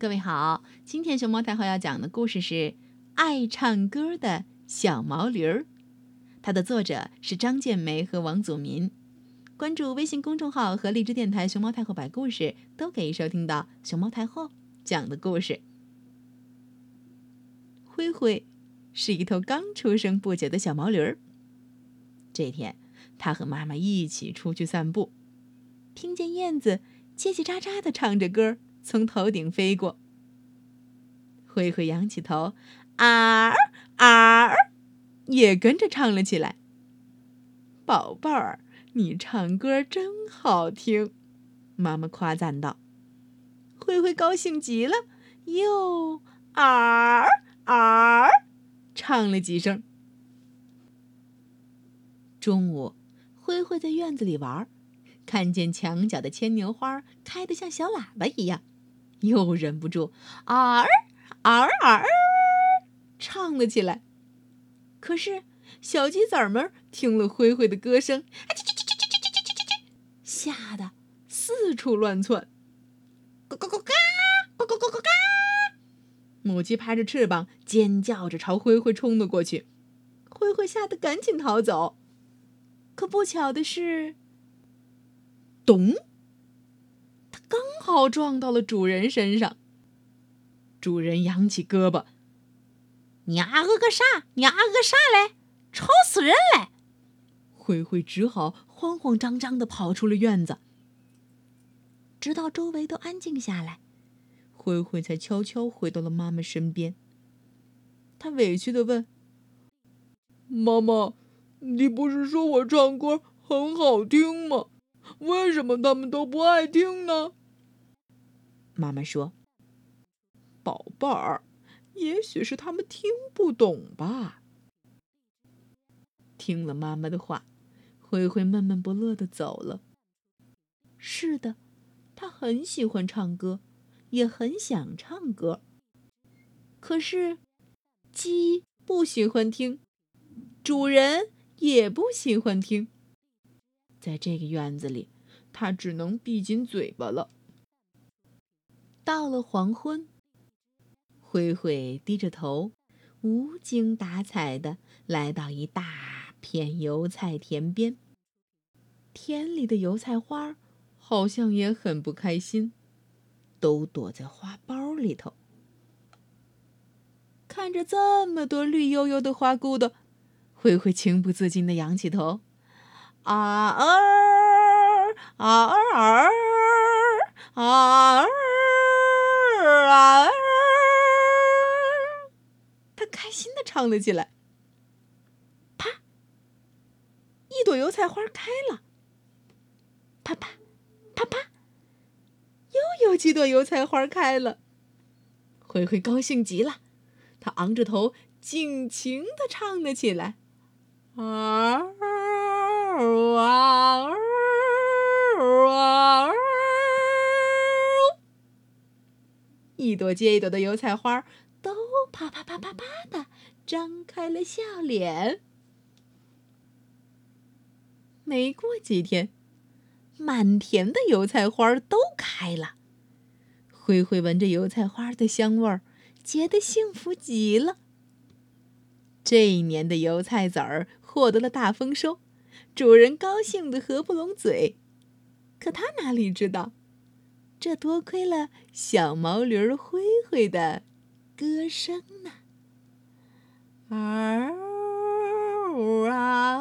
[0.00, 2.54] 各位好，今天熊猫太后要讲的故事是
[3.16, 5.62] 《爱唱歌的小毛驴儿》，
[6.40, 8.92] 它的作者是张建梅和王祖民。
[9.56, 14.52] 关注微信公众号和荔枝电台“熊猫太后摆故事”，都可以收听到熊猫太后
[14.84, 15.62] 讲的故事。
[17.84, 18.46] 灰灰
[18.92, 21.18] 是一头刚出生不久的小毛驴儿。
[22.32, 22.76] 这天，
[23.18, 25.10] 他和妈妈一起出去散步，
[25.96, 26.78] 听见燕子
[27.16, 28.58] 叽叽喳喳的唱着歌。
[28.82, 29.98] 从头顶飞过，
[31.46, 32.54] 灰灰仰起头，
[32.96, 33.52] 啊
[33.96, 34.52] 啊，
[35.26, 36.56] 也跟着唱了起来。
[37.84, 38.60] 宝贝儿，
[38.92, 41.12] 你唱歌真好听，
[41.76, 42.78] 妈妈夸赞道。
[43.78, 44.94] 灰灰高兴极了，
[45.44, 46.22] 又
[46.52, 47.24] 啊
[47.64, 48.28] 啊，
[48.94, 49.82] 唱了几声。
[52.38, 52.94] 中午，
[53.34, 54.68] 灰灰在院子里玩，
[55.28, 58.62] 看见墙角的牵牛花开得像小喇叭一样。
[59.20, 60.10] 又忍不住，
[60.46, 60.88] 啊儿
[61.42, 62.04] 啊儿啊儿，
[63.18, 64.00] 唱了起来。
[65.00, 65.42] 可是
[65.82, 68.24] 小鸡仔们听了灰灰的歌声，
[70.24, 70.92] 吓得
[71.28, 72.48] 四处乱窜。
[73.50, 73.92] 咕咕咕嘎，
[74.56, 75.10] 咕咕咕咕嘎，
[76.40, 79.66] 母鸡拍着翅膀，尖叫着朝灰灰冲了过去。
[80.30, 81.98] 灰灰吓得赶紧逃走。
[82.94, 84.16] 可不巧的是，
[85.68, 85.92] 咚！
[87.30, 89.58] 它刚好撞到了主人身上。
[90.80, 92.06] 主人扬起胳膊
[93.28, 94.02] ：“你啊个个啥？
[94.32, 95.34] 你啊个啥嘞？
[95.70, 96.68] 吵死人嘞！”
[97.52, 100.56] 灰灰只好慌慌张张的跑出了院子。
[102.18, 103.78] 直到周围都安静下来，
[104.54, 106.94] 灰灰才悄悄回到了妈妈身边。
[108.18, 109.06] 他委屈的问
[110.48, 111.12] ：“妈妈，
[111.60, 114.68] 你不是说我唱歌很好听吗？
[115.18, 117.32] 为什么他们都不爱听呢？”
[118.74, 119.32] 妈妈说
[120.62, 121.42] ：“宝贝儿，
[121.94, 124.42] 也许是他们听不懂吧。”
[126.38, 127.44] 听了妈妈的话，
[128.00, 129.82] 灰灰闷闷不乐的走了。
[130.96, 131.56] 是的，
[132.14, 133.60] 他很喜欢唱歌，
[134.10, 135.60] 也很想唱歌。
[136.80, 137.38] 可是，
[138.12, 139.80] 鸡不喜欢听，
[140.62, 142.88] 主人也不喜欢听。
[144.00, 145.08] 在这个院子里，
[145.52, 147.30] 他只能闭紧嘴巴了。
[149.04, 150.06] 到了黄昏，
[151.20, 152.72] 灰灰低着头，
[153.22, 157.96] 无精打采的来到一大片油菜田边。
[159.14, 160.56] 田里的油菜花
[160.96, 162.72] 好像也很不开心，
[163.58, 165.34] 都躲在花苞里头。
[167.48, 169.92] 看着这么多绿油油的花骨朵，
[170.52, 172.40] 灰灰情不自禁的仰起头，
[173.34, 176.30] 啊儿啊儿啊儿。
[177.54, 178.30] 啊儿！
[182.94, 184.32] 他开心的唱了起来。
[185.76, 185.88] 啪！
[187.48, 188.82] 一朵油菜花开了。
[190.22, 190.50] 啪啪
[191.16, 191.50] 啪啪，
[192.70, 194.58] 又有几朵油菜花开了。
[195.66, 196.76] 灰灰高兴极了，
[197.40, 200.36] 他昂着头，尽情的唱了起来。
[201.16, 201.82] 啊
[203.36, 204.08] 啊！
[209.76, 211.24] 一朵接一朵的油菜花
[211.62, 211.72] 都
[212.10, 213.26] 啪啪啪啪啪的
[213.64, 215.40] 张开了笑脸。
[218.24, 219.30] 没过几天，
[220.18, 222.74] 满田的油菜花都开了。
[223.72, 225.80] 灰灰闻着油菜花的香味儿，
[226.22, 227.78] 觉得幸福极了。
[229.24, 232.18] 这一年的油菜籽儿获得了大丰收，
[232.74, 234.76] 主人高兴的合不拢嘴。
[235.58, 236.72] 可他哪里知道，
[237.58, 240.82] 这多亏了小毛驴灰灰的
[241.36, 242.30] 歌声呢。
[243.88, 243.96] 嗷
[246.10, 246.57] 啊！